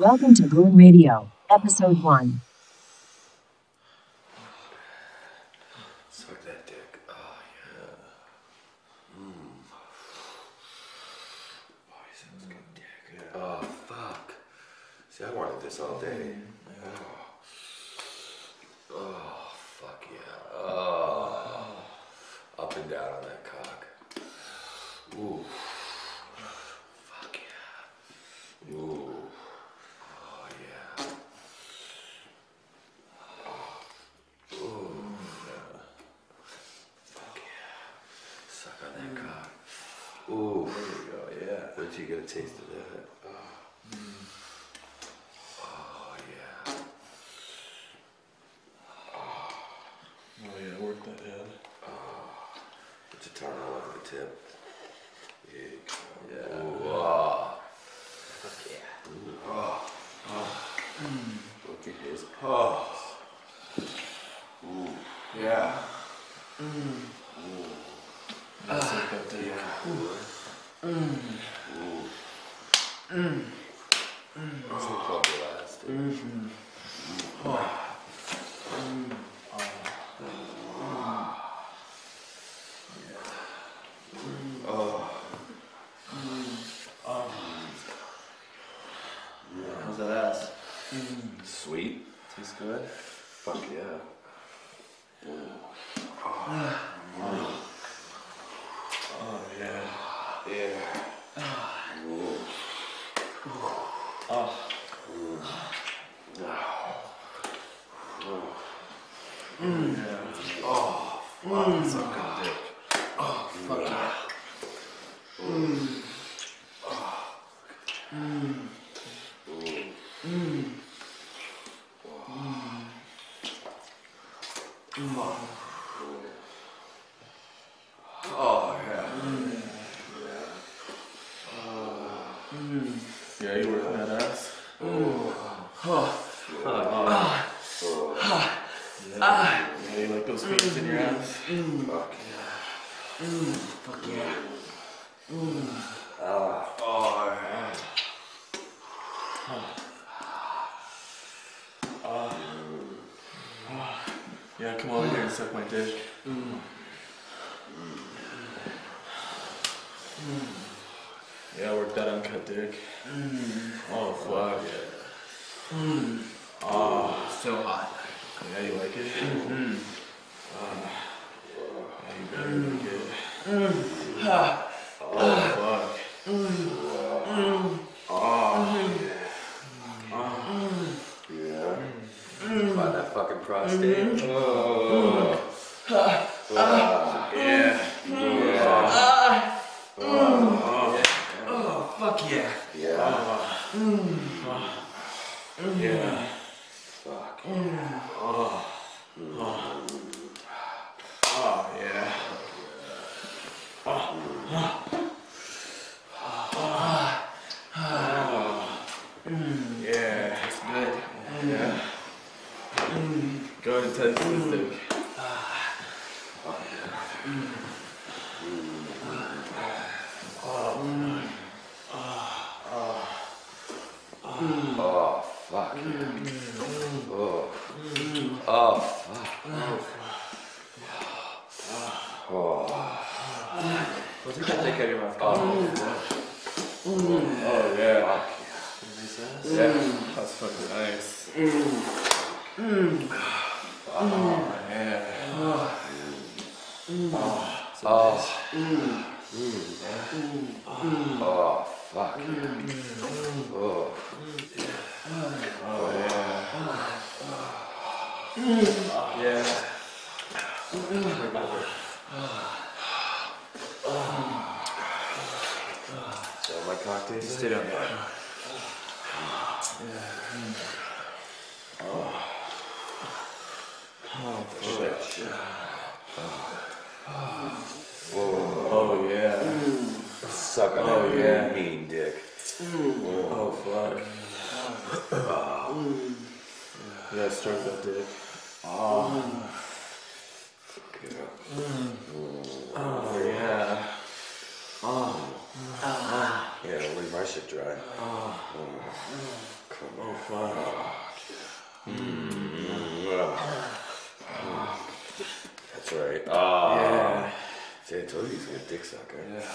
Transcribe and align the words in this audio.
Welcome 0.00 0.32
to 0.36 0.44
Goon 0.44 0.76
Radio, 0.78 1.30
Episode 1.50 2.02
1. 2.02 2.40
Suck 6.08 6.42
that 6.46 6.66
dick. 6.66 7.00
Oh, 7.06 7.12
yeah. 7.60 7.98
He 11.92 12.16
sounds 12.16 12.46
good 12.48 12.56
dick. 12.74 13.28
Oh, 13.34 13.60
fuck. 13.60 14.32
See, 15.10 15.24
I 15.24 15.30
wanted 15.34 15.60
this 15.60 15.78
all 15.80 16.00
day. 16.00 16.34
Oh, 18.90 18.94
oh 18.94 19.52
fuck 19.52 20.02
yeah. 20.10 20.54
Oh. 20.54 21.76
Up 22.58 22.74
and 22.74 22.88
down 22.88 23.02
on 23.02 23.22
that 23.24 23.44
cock. 23.44 23.86
Ooh. 25.18 25.44
Fuck 27.04 27.36
yeah. 28.66 28.74
Ooh. 28.74 29.14
Oh, 30.12 30.46
yeah. 30.60 31.04
Fuck 37.06 37.36
yeah. 37.36 37.80
Suck 38.50 38.80
on 38.84 38.92
that 38.98 39.12
cock. 39.16 39.50
Ooh. 40.30 40.64
There 40.66 40.84
you 40.84 41.04
go, 41.10 41.20
yeah. 41.40 41.62
Wait 41.78 41.88
till 41.92 41.99
you 41.99 41.99
get 42.10 42.18
a 42.18 42.22
taste 42.22 42.58
of 42.58 42.66
that. 42.70 43.06
Oh, 43.24 43.30
oh 45.62 46.16
yeah. 46.28 46.74
Oh 50.42 50.56
yeah, 50.58 50.74
work 50.84 50.98
that 51.04 51.20
head. 51.20 51.50
Put 53.12 53.20
your 53.26 53.34
tongue 53.34 53.60
all 53.62 53.74
over 53.76 53.92
the 54.02 54.04
tip. 54.08 54.30
Mm. 55.46 55.62
There. 56.28 56.48
Yeah. 56.50 56.64
Ooh, 56.64 56.82
oh. 56.82 57.60
Fuck 58.40 58.58
yeah. 58.72 59.12
Ooh, 59.12 59.38
oh. 59.46 59.86
Look 61.68 61.84
at 61.86 61.94
his. 62.10 62.22
Oh. 62.42 62.58
Ooh. 64.64 64.90
Yeah. 65.40 65.78
That's 68.66 68.88
like 68.92 69.10
that 69.10 69.24
dick. 69.30 69.54
That's 74.70 74.86
the 74.86 74.94
club 74.94 75.26
last. 75.42 75.78
How's 89.84 89.98
that 89.98 90.10
ass? 90.10 90.40
Tastes 92.40 92.54
good. 92.58 92.80
Fuck 92.88 93.60
yeah. 93.70 93.98
Oh 99.14 99.40
yeah. 99.58 99.82
Yeah. 100.48 101.44
Ooh. 102.08 102.38
Oh. 104.30 104.50
Yeah. 106.40 106.64
Oh, 110.64 111.22
fuck. 111.42 111.84
Suck 111.84 112.16
a 112.16 112.42
dick. 112.42 112.58
Oh 113.18 113.50
fuck 113.68 113.82
yeah. 113.82 114.20
Oh, 128.42 128.76
yeah. 128.86 129.10
Yeah, 132.70 133.56
you 133.56 133.68
working 133.72 133.96
that 133.98 134.22
ass? 134.22 134.54
Yeah, 139.10 139.98
you 139.98 140.06
like 140.14 140.26
those 140.26 140.44
pains 140.44 140.76
in 140.76 140.86
your 140.86 140.98
ass? 140.98 141.36
Fuck 141.48 142.14
Fuck 143.82 144.06
yeah. 144.06 144.34
Oh, 146.82 147.38
yeah. 147.42 147.74
Yeah, 154.60 154.74
come 154.76 154.90
over 154.90 155.08
here 155.08 155.20
and 155.22 155.30
suck 155.30 155.52
my 155.54 155.62
dick. 155.64 155.94
Yeah, 161.58 161.72
work 161.74 161.94
that 161.94 162.08
uncut 162.08 162.46
dick. 162.46 162.74
Oh 163.92 164.12
fuck. 164.12 164.60
Oh, 166.62 167.28
So 167.42 167.56
hot. 167.62 167.96
yeah, 168.52 168.66
you 168.66 168.74
like 168.74 168.96
it? 168.96 169.06
Ah. 170.60 170.90
Yeah, 172.32 172.46
you 172.48 172.60
better 172.60 172.60
like 172.66 172.84
it. 172.86 174.20
Oh 178.08 178.28
fuck. 180.08 180.38
Yeah. 181.30 181.76
By 182.74 182.86
that 182.90 183.06
fucking 183.14 183.40
prostate. 183.40 184.22
Oh. 184.24 185.38
Yeah. 187.34 187.72
Oh, 191.52 191.94
fuck 191.98 192.20
yeah. 192.30 192.50
Yeah. 192.76 192.98
Yeah. 195.78 196.26
Fuck. 197.04 197.38
Oh 201.42 201.66
yeah. 201.80 202.08
Yeah. 209.82 210.28
That's 210.32 210.58
good. 210.60 210.92
Yeah. 211.48 211.72
Go 213.62 213.70
ahead 213.76 213.84
and 213.84 213.94
taste 213.94 214.18
this 214.18 214.44
dick. 214.50 214.68
Oh, 224.82 225.24
fuck. 225.50 225.74
Mm. 225.76 226.28
Oh. 227.10 227.48
Oh, 228.46 228.78
fuck. 228.78 229.26
Oh. 232.30 232.66
Well, 234.24 234.34
take 234.34 234.46
that 234.46 234.62
dick 234.62 234.74
out 234.74 234.80
of 234.80 234.88
your 234.90 235.00
mouth. 235.00 235.18
Oh 235.20 235.34
mm. 236.86 237.24
Oh, 237.42 237.64
yeah. 237.76 238.20
Mm. 238.84 239.56
Yeah. 239.56 239.74
That's 240.14 240.32
fucking 240.34 240.68
nice. 240.70 241.30
Oh 243.92 244.08
yeah. 244.70 244.98
Oh. 245.34 245.76
Oh, 251.22 251.79
fuck. 251.90 252.20
Oh. 253.52 253.90
Oh 255.66 255.90
yeah. 255.98 256.46
Yeah. 259.20 259.42
So 266.42 266.52
my 266.66 266.76
cock 266.76 267.08
tastes 267.08 267.38
Stay 267.38 267.48
down 267.48 267.66
there. 267.66 267.88
Oh 278.72 279.08
yeah. 279.10 279.42
Mm. 279.42 279.89
Suck 280.50 280.72
on 280.72 280.78
Oh, 280.82 281.08
that 281.08 281.16
yeah. 281.16 281.54
mean 281.54 281.86
dick. 281.86 282.14
Mm. 282.58 283.04
Oh 283.30 283.52
fuck. 283.62 284.02
Mm. 285.70 286.14
Yeah, 287.16 287.28
stroke 287.28 287.64
that 287.66 287.82
dick. 287.84 288.04
Ah. 288.64 289.22
Mm. 291.54 291.94
Oh. 292.76 293.22
Yeah. 293.24 293.86
Ah. 294.82 295.16
Ah. 295.82 296.58
Oh 296.64 296.68
yeah. 296.68 296.80
Yeah, 296.80 296.98
leave 296.98 297.12
my 297.12 297.24
shit 297.24 297.46
dry. 297.48 297.76
Oh. 298.00 298.34
Come 299.68 300.14
fuck. 300.26 300.56
That's 305.74 305.92
right. 305.92 306.22
Oh, 306.26 306.74
Yeah. 306.76 307.30
see, 307.84 307.98
I 307.98 308.02
told 308.02 308.24
you 308.24 308.30
he's 308.36 308.48
a 308.48 308.50
good 308.50 308.68
dick 308.68 308.84
sucker. 308.84 309.16
Eh? 309.16 309.34
Yeah. 309.38 309.46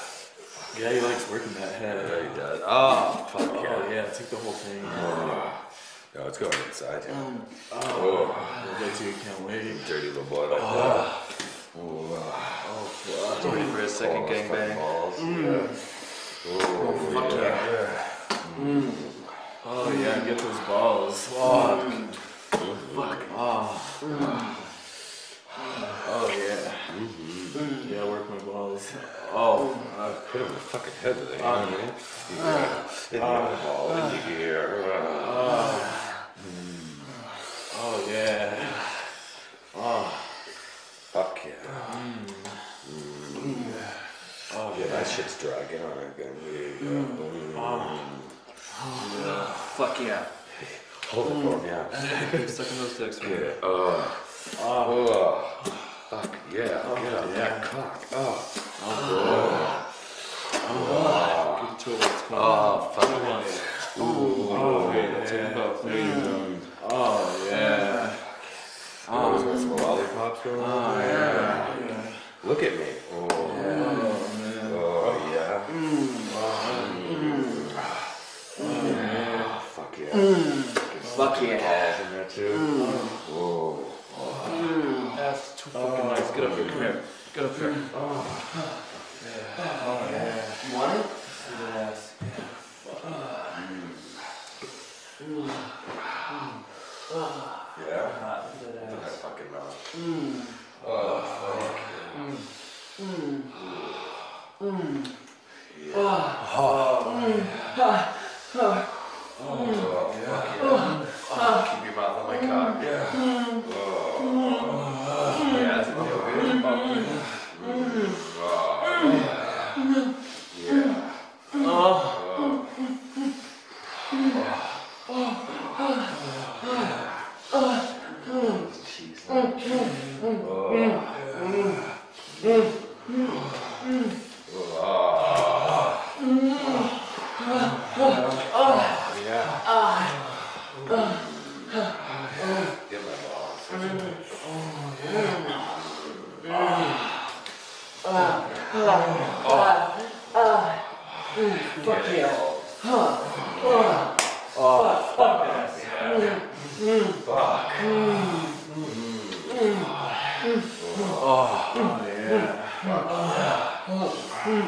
Yeah, 0.80 0.92
he 0.92 1.00
likes 1.02 1.30
working 1.32 1.54
that 1.54 1.74
head. 1.76 1.96
Yeah, 2.10 2.30
he 2.30 2.36
does. 2.38 2.62
Oh, 2.66 3.28
fuck 3.32 3.42
Oh, 3.54 3.64
yeah. 3.90 3.94
yeah, 3.96 4.04
take 4.12 4.30
the 4.30 4.36
whole 4.38 4.52
thing. 4.52 4.82
No, 4.84 6.28
it's 6.28 6.38
going 6.38 6.54
inside 6.68 7.04
him. 7.06 7.16
Um, 7.18 7.42
oh, 7.74 7.80
Oh, 7.82 8.78
we'll 8.80 8.88
get 8.88 8.98
to 8.98 9.04
you, 9.06 9.14
can't 9.24 9.42
wait. 9.42 9.86
dirty 9.86 10.08
little 10.08 10.24
boy 10.24 10.48
like 10.50 10.60
oh. 10.62 10.76
that. 10.76 11.42
Oh, 11.78 12.08
Oh, 12.68 13.42
fuck. 13.42 13.54
Ready 13.54 13.68
for 13.72 13.80
a 13.82 13.88
second 13.90 14.22
balls, 14.22 14.30
fucking 14.30 14.50
gangbang? 14.50 14.76
balls. 14.76 15.20
Yeah. 15.20 15.68
Oh, 16.48 16.94
Fuck 17.14 17.32
yeah. 17.32 18.64
Mm. 18.64 18.92
Oh, 19.66 19.92
yeah, 20.00 20.26
get 20.26 20.38
those 20.38 20.60
balls. 20.68 21.28
Fuck. 21.28 21.80
Mm. 21.88 22.14
Fuck. 22.96 23.20
Oh. 23.36 23.82
Oh, 26.08 26.28
yeah. 26.38 26.72
Yeah, 27.90 28.04
work 28.06 28.30
my 28.94 29.32
balls. 29.32 29.78
Oh, 29.98 30.24
Hit 30.32 30.42
him 30.42 30.48
in 30.48 30.54
the 30.54 30.60
fucking 30.60 30.94
head 31.02 31.16
with 31.16 31.32
it, 31.32 31.38
you 31.38 31.44
know 31.44 31.52
what 31.52 31.60
I 31.60 31.72
mean? 31.72 31.90
Uh, 32.40 32.90
yeah. 33.12 33.18
Uh, 33.18 33.18
in 33.18 33.20
the 33.20 33.26
eyeball, 33.26 33.92
in 33.92 34.06
the 34.12 34.42
ear. 34.42 34.84
Uh, 34.94 35.92
oh, 37.76 38.08
yeah. 38.10 38.70
Oh, 39.76 40.22
Fuck 41.12 41.40
yeah. 41.46 41.52
Mm. 41.96 42.28
Mm. 42.90 43.74
oh, 44.56 44.76
Yeah, 44.78 44.86
yeah. 44.86 44.92
that 44.92 45.08
shit's 45.08 45.42
dry. 45.42 45.64
Get 45.70 45.82
on 45.82 45.98
again. 45.98 46.36
There 46.44 46.62
you 46.62 46.76
go. 46.80 46.86
Mm. 46.86 47.54
mm. 47.54 47.58
Um, 47.58 48.00
fuck 49.78 50.00
yeah. 50.02 50.26
Hold 51.10 51.28
it 51.28 51.42
for 51.42 51.58
him, 51.60 51.66
yeah. 51.66 52.28
Keep 52.38 52.50
sucking 52.50 52.78
those 52.80 52.98
dicks, 52.98 53.22
man. 53.22 53.32
Yeah. 53.32 53.52
Oh. 53.64 54.18
Oh. 54.60 55.72
Fuck 56.10 56.36
yeah. 56.52 56.82
Oh, 56.84 56.96
get 56.96 57.14
on 57.14 57.30
yeah. 57.30 57.36
that 57.36 57.64
cock. 57.64 58.04
Oh. 58.12 58.65
Give 58.76 58.92
it 61.72 61.80
to 61.80 61.90
it 61.92 62.00
what's 62.00 62.22
going 62.24 62.42
Oh, 62.42 62.92
fuck 62.94 63.08
Come 63.08 63.26
on. 63.28 63.44
Oh, 63.98 64.92
yeah. 64.94 65.26
Take 65.26 65.42
them 65.42 65.54
both. 65.54 65.84
There 65.84 65.98
you 65.98 66.14
go. 66.22 66.58
Oh, 66.84 67.48
yeah. 67.50 68.14
Oh, 69.08 69.58
some 69.58 69.76
lollipops 69.78 70.42
going 70.44 70.60
on. 70.60 70.68
Oh, 70.68 71.00
yeah. 71.00 72.12
Look 72.44 72.64
at 72.64 72.78
me. 72.78 72.86
Oh. 73.14 73.28
Oh, 73.32 73.54
man. 74.40 74.72
Oh, 74.74 75.16
yeah. 75.34 75.64
Yeah. 78.60 79.60
Fuck 79.60 79.94
yeah. 80.00 80.12
Fuck 81.16 81.42
yeah. 81.42 81.58
Balls 81.58 82.00
in 82.02 82.12
there 82.12 82.26
too. 82.30 82.58
Whoa. 83.32 83.84
That's 85.16 85.44
too 85.56 85.70
fucking 85.70 86.08
nice. 86.08 86.32
Get 86.32 86.44
up 86.44 86.58
here. 86.58 86.68
Come 86.68 86.80
here. 86.80 87.04
Get 87.36 87.44
up 87.44 87.58
here. 87.58 87.76
Oh, 87.94 88.24
yeah. 90.10 90.40
You 90.70 90.76
want 90.78 90.92
it? 90.96 91.06
Yeah. 97.78 98.08
Look 98.62 98.72
at 98.72 99.02
that 99.02 99.16
fucking 99.20 99.52
mouth. 99.52 99.76
Oh, 100.88 101.20
fuck. 101.42 101.76
Oh, 109.42 109.66
fuck 109.76 110.10
yeah. 110.22 110.40
Keep 111.76 111.84
your 111.84 111.96
mouth 111.96 112.16
on 112.18 112.26
my 112.28 112.38
cock. 112.48 112.80
Yeah. 112.82 113.12
Oh. 113.18 114.32
Yeah, 115.54 115.76
does 115.76 115.88
it 115.88 115.94
feel 115.94 116.06
good? 116.06 116.64
Oh. 116.68 116.94
Yeah. 120.66 120.90
Oh. 121.54 122.02
Jeez. 128.86 129.20
Oh. 129.30 129.44
Yeah. 130.76 131.02
Get 142.90 143.02
my 143.02 143.16
balls. 143.24 143.62
Fuck 151.86 152.06
yeah. 152.10 152.34
Fuck. 157.26 157.66
Oh, 161.28 162.95
yeah. 163.08 164.66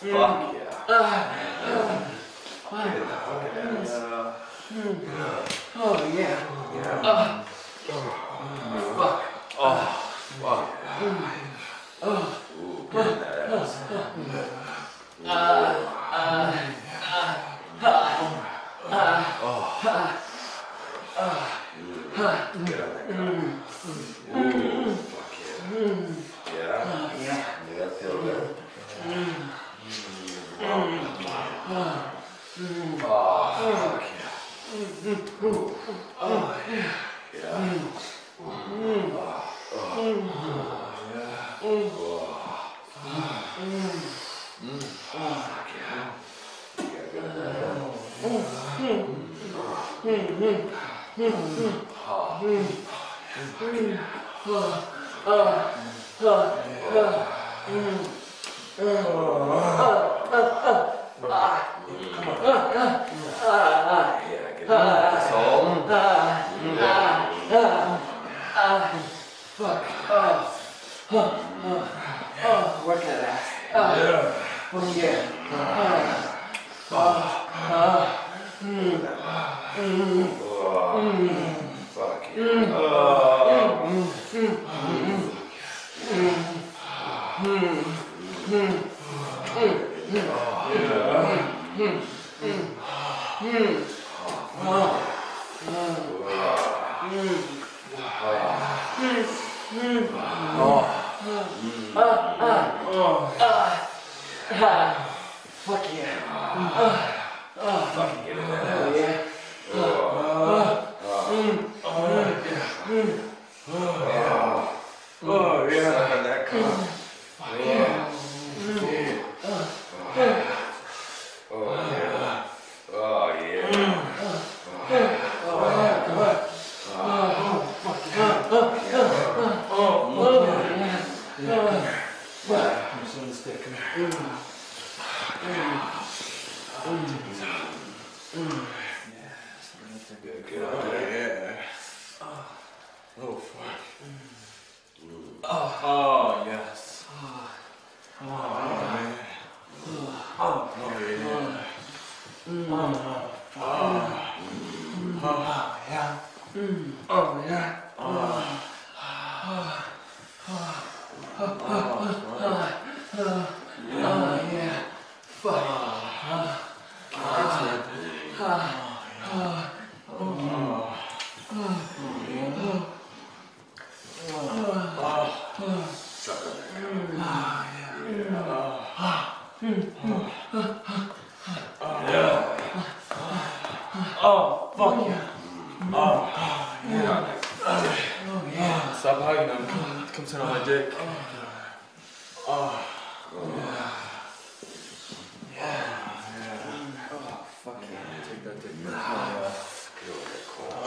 Fuck. 0.00 0.14
Fuck 0.14 0.54
yeah. 0.54 0.64
Get 2.74 2.96
in 2.96 3.02
the 3.08 3.14
fucking 3.14 3.58
ass. 3.58 3.92
Oh 5.76 6.12
yeah. 6.16 6.36
Yeah. 6.74 7.04
Fuck. 10.40 10.62
Ooh, 12.58 12.88
get 12.92 13.06
in 13.06 13.12
that 13.20 13.36
ass. 13.50 13.72
Get 13.88 13.96
on 13.96 14.00
that 14.32 14.48
cock. 19.40 19.64
Ooh, 23.34 23.50
fuck? 23.66 25.24
Oh, 36.20 36.56
yeah. 36.70 37.04
Oh 52.16 52.93
yeah. 53.36 53.50
Fuck 81.94 82.26
yeah. 82.36 83.13
Fuck 105.64 105.86
yeah. 105.94 106.18
fucking 107.94 108.24
get 108.26 108.36
it. 108.36 108.44
Oh 115.26 115.66
yeah. 115.72 115.90
Suck 115.90 116.10
on 116.10 116.24
that 116.24 116.46
cock. 116.46 116.60
Oh 117.46 117.54
yeah. 117.58 118.10
Oh 123.06 123.30
yeah. 123.38 123.84
I'm 132.92 133.00
just 133.04 133.18
on 133.18 133.28
the 133.28 133.34
stick. 133.34 133.58
Come 133.64 133.74
here. 133.96 134.10
Get 140.50 140.62
on 140.62 140.68
Oh 140.74 140.90
there. 140.90 141.50
yeah. 141.50 142.26
Oh 143.22 143.34
fuck. 143.36 143.80
Oh 145.46 146.44
yes. 146.46 147.04
Oh 148.22 148.26
man. 148.26 149.18
Oh 150.38 150.70
yeah. 151.00 151.64
Mm. 152.46 152.66
Oh, 152.68 152.74
mm. 152.74 153.56
oh, 153.56 155.30
mm. 156.54 156.92
oh 157.08 157.44
yeah. 157.44 157.44
Oh 157.44 157.44
yeah. 157.48 157.80
Oh, 157.96 158.34
Suck 176.24 176.40
on 176.46 176.54
that 176.56 176.84
cock. 176.84 177.24
Oh 184.26 184.72
fuck 184.76 185.06
yeah. 185.06 185.28
Get 186.88 187.06
on 187.06 187.24
that. 187.64 188.96
Stop 188.96 189.20
hugging 189.20 189.48
him. 189.54 189.66
Come, 189.66 190.08
come 190.08 190.26
sit 190.26 190.40
on 190.40 190.48
my 190.48 190.64
dick. 190.64 190.94
Take 198.44 198.52
that 198.52 198.62
dick. 198.62 198.76
Get 198.76 200.10
over 200.12 200.28
that 200.28 200.44
cock. 200.50 200.84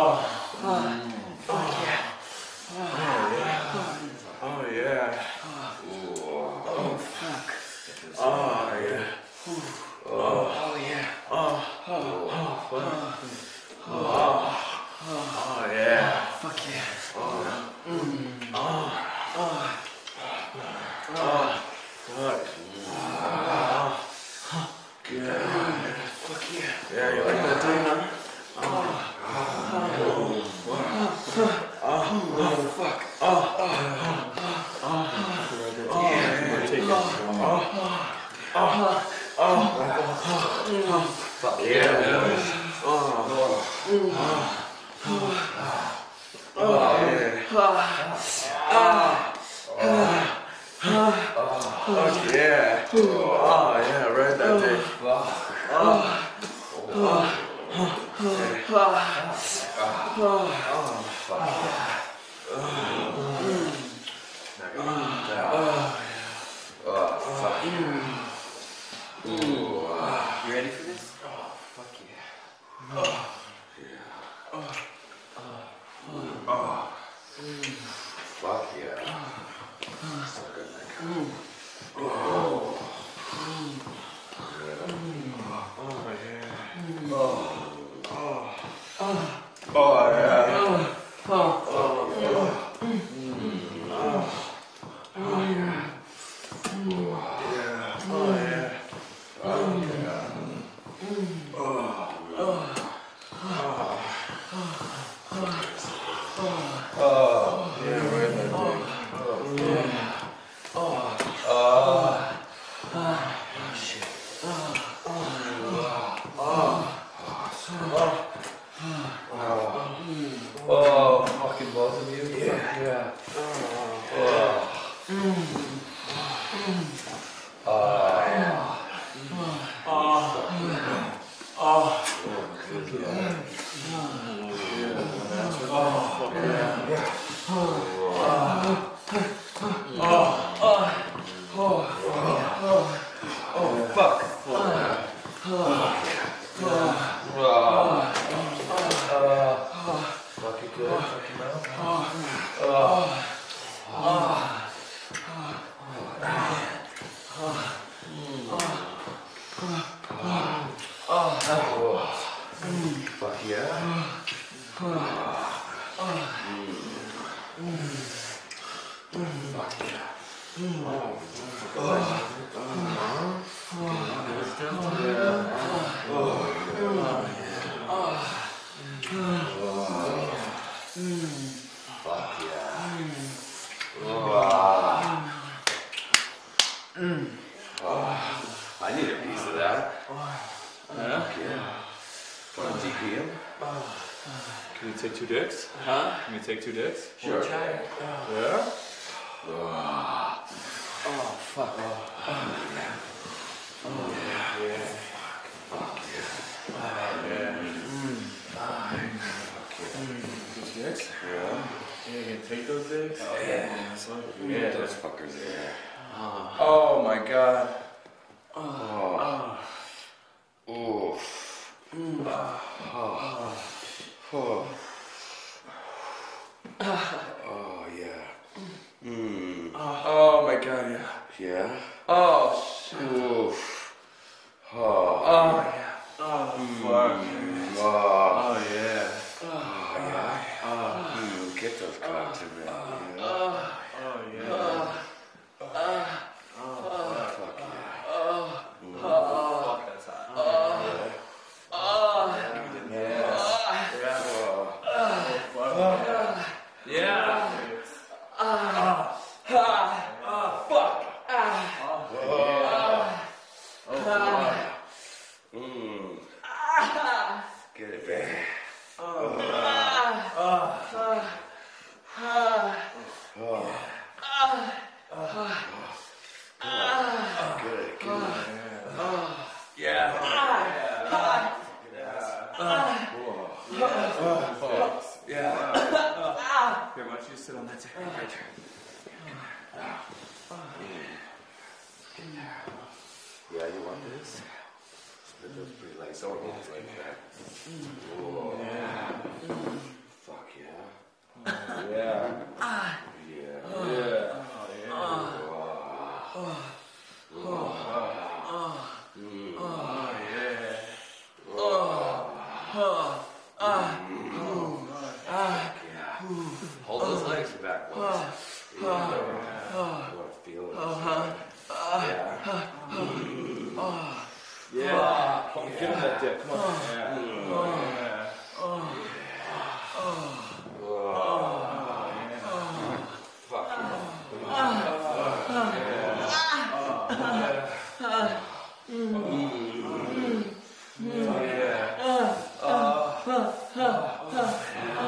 Oh, 0.00 0.14
oh. 0.62 0.70
oh, 1.48 1.88
oh 4.42 4.62
yeah. 4.72 5.10
Oh 6.14 6.94
fuck. 6.98 7.48
Oh 8.16 8.78
yeah. 8.78 9.02
Oh 10.06 10.78
yeah. 10.78 11.10
Oh 11.32 11.58
oh 11.88 12.62
fuck. 12.70 13.18
Oh 13.90 15.66
yeah. 15.72 16.30
Fuck 16.38 16.60
yeah. 16.70 16.86
Fuck. 16.86 17.42
Yeah. 25.10 25.34
Fuck 26.22 26.44
yeah. 26.54 26.70
Yeah, 26.94 27.08
you 27.16 27.22
like 27.24 27.42
that 27.42 27.58
thing, 27.62 27.82
huh? 27.84 28.18
Fuck 41.40 41.60
yeah. 41.62 41.98
Fuck 51.88 52.34
yeah. 52.34 52.86
Oh 52.92 53.74
yeah, 53.80 54.06
right 54.06 54.38
that 54.38 54.60
dick. 54.60 54.84
Oh, 60.20 60.48
Can 195.28 195.36
you 195.36 195.42
take 195.42 195.44
two 195.44 195.44
dicks? 195.44 195.68
Huh? 195.84 196.18
Can 196.24 196.34
you 196.34 196.40
take 196.40 196.62
two 196.62 196.72
dicks? 196.72 197.10
Sure. 197.18 197.44
Yeah? 197.44 198.64
Oh, 199.46 200.44
fuck. 201.38 201.76
Fuck 201.76 202.36
yeah. 202.74 202.94
Oh, 203.84 204.08
yeah. 207.28 207.56
Mm. 207.58 207.68
Mm. 207.98 208.18
Fuck 208.48 209.70
yeah. 209.78 210.04
Two 210.54 210.82
dicks? 210.82 211.04
Yeah. 211.26 211.62
Yeah, 212.10 212.18
you 212.18 212.24
can 212.24 212.42
take 212.48 212.64
those 212.66 212.86
dicks? 212.88 213.20
Oh, 213.22 213.36
Yeah. 213.46 213.68
Yeah. 214.46 214.58
yeah. 214.58 214.70
Those 214.70 214.94
fuckers 214.94 215.34
there. 215.34 215.72
Oh 216.16 216.56
oh 216.58 217.02
my 217.02 217.18
god. 217.28 217.68
Oh. 218.56 219.58
Oh. 220.66 221.12
Oof. 221.12 221.74
Mm. 221.94 222.26
Oh. 222.26 222.60
Oh. 222.94 223.64
Oh, 224.30 224.66
yeah. 227.98 228.22
Mm. 229.04 229.70
Oh 229.74 230.44
my 230.46 230.56
god, 230.64 230.90
yeah. 230.90 231.08
Yeah. 231.38 231.80
Oh 232.08 232.64
shit. 232.88 233.02
Oof. 233.02 233.94
Oh. 234.74 234.78
Oh 234.78 235.62
yeah. 235.74 235.98
Oh 236.18 236.50
fuck. 236.82 237.22
Mm. 237.22 237.76
Oh. 237.78 237.84
Oh 237.84 238.56
yeah. 238.74 239.06
Oh, 239.40 239.54
yeah. 239.98 240.46
Mm, 241.14 241.60
Get 241.60 241.72
those 241.78 241.98
cocks 241.98 242.40
in 242.42 242.48
there. 242.56 242.66
Yeah. 242.66 242.74
Oh 243.24 244.20
yeah. 244.34 244.98
Fuck 245.58 245.72
yeah. 245.74 246.08
Fuck, 249.00 249.80
that's 249.86 250.06
hot. 250.06 250.16
Yeah. 252.90 253.28
Mm. 265.54 266.18
Get 267.76 267.90
it 267.90 268.06
back. 268.06 268.28
Get 277.62 277.74
it, 277.74 278.00
get 278.00 278.08
it. 278.08 278.28
Yeah. 279.76 280.08
Yeah. 285.28 285.44
Here, 286.94 287.06
why 287.06 287.16
don't 287.16 287.30
you 287.30 287.36
sit 287.36 287.54
on 287.54 287.66
that 287.66 287.78
chair 287.78 287.92
right 288.02 288.28
there? 288.28 288.48
Yeah, 293.54 293.66
you 293.66 293.80
want 293.86 294.00
this? 294.18 294.30
Split 295.26 295.56
those 295.56 295.72
pretty 295.78 295.98
legs 296.00 296.22
over 296.24 296.40
hands 296.42 296.68
like 296.70 296.86
that. 296.98 297.16
Whoa. 298.18 298.56
Fuck 300.22 300.48
yeah. 302.18 302.57
那 343.78 343.84
那 344.34 345.07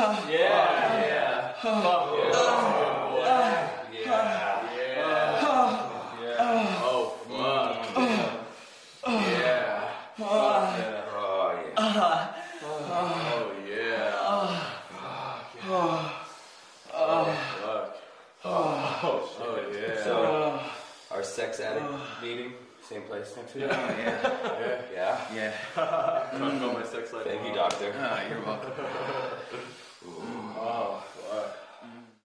Yeah. 0.00 0.24
Yeah. 0.30 0.96
Yeah. 1.00 1.52
Fuck 1.60 2.08
yeah. 3.22 3.68
Yeah. 3.92 4.20
Yeah. 4.76 5.46
Oh, 6.82 7.16
fuck. 7.28 7.96
Yeah. 7.96 9.90
Fuck 10.16 10.40
yeah. 10.40 11.10
Oh 12.92 13.52
yeah. 13.68 14.14
Oh, 14.22 14.46
yeah. 17.26 17.44
Fuck. 17.60 17.96
Oh, 18.42 19.28
oh, 19.40 19.70
yeah. 19.72 20.04
So, 20.04 20.60
our 21.10 21.22
sex 21.22 21.60
addict 21.60 21.86
meeting, 22.22 22.52
same 22.88 23.02
place 23.02 23.34
next 23.36 23.54
week. 23.54 23.64
yeah. 23.64 24.80
Yeah. 24.92 25.20
Yeah. 25.34 25.52
Talk 25.74 26.32
about 26.54 26.74
my 26.74 26.84
sex 26.84 27.12
life. 27.12 27.24
Thank 27.24 27.46
you, 27.46 27.54
doctor. 27.54 27.92
Ah, 27.98 28.22
you're 28.28 28.42
welcome. 28.44 28.72
Oh, 30.62 31.04
fuck. 31.30 31.56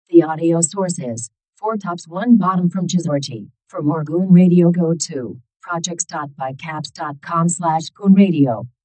The 0.09 0.14
audio 0.25 0.61
sources. 0.61 1.29
Four 1.55 1.77
tops, 1.77 2.07
one 2.07 2.37
bottom 2.37 2.69
from 2.69 2.87
Chizorchi. 2.87 3.49
For 3.67 3.81
more 3.81 4.03
Goon 4.03 4.31
Radio, 4.31 4.71
go 4.71 4.93
to 5.07 5.39
projects.bycaps.com 5.61 7.49
slash 7.49 7.89
Goon 7.89 8.13
Radio. 8.13 8.67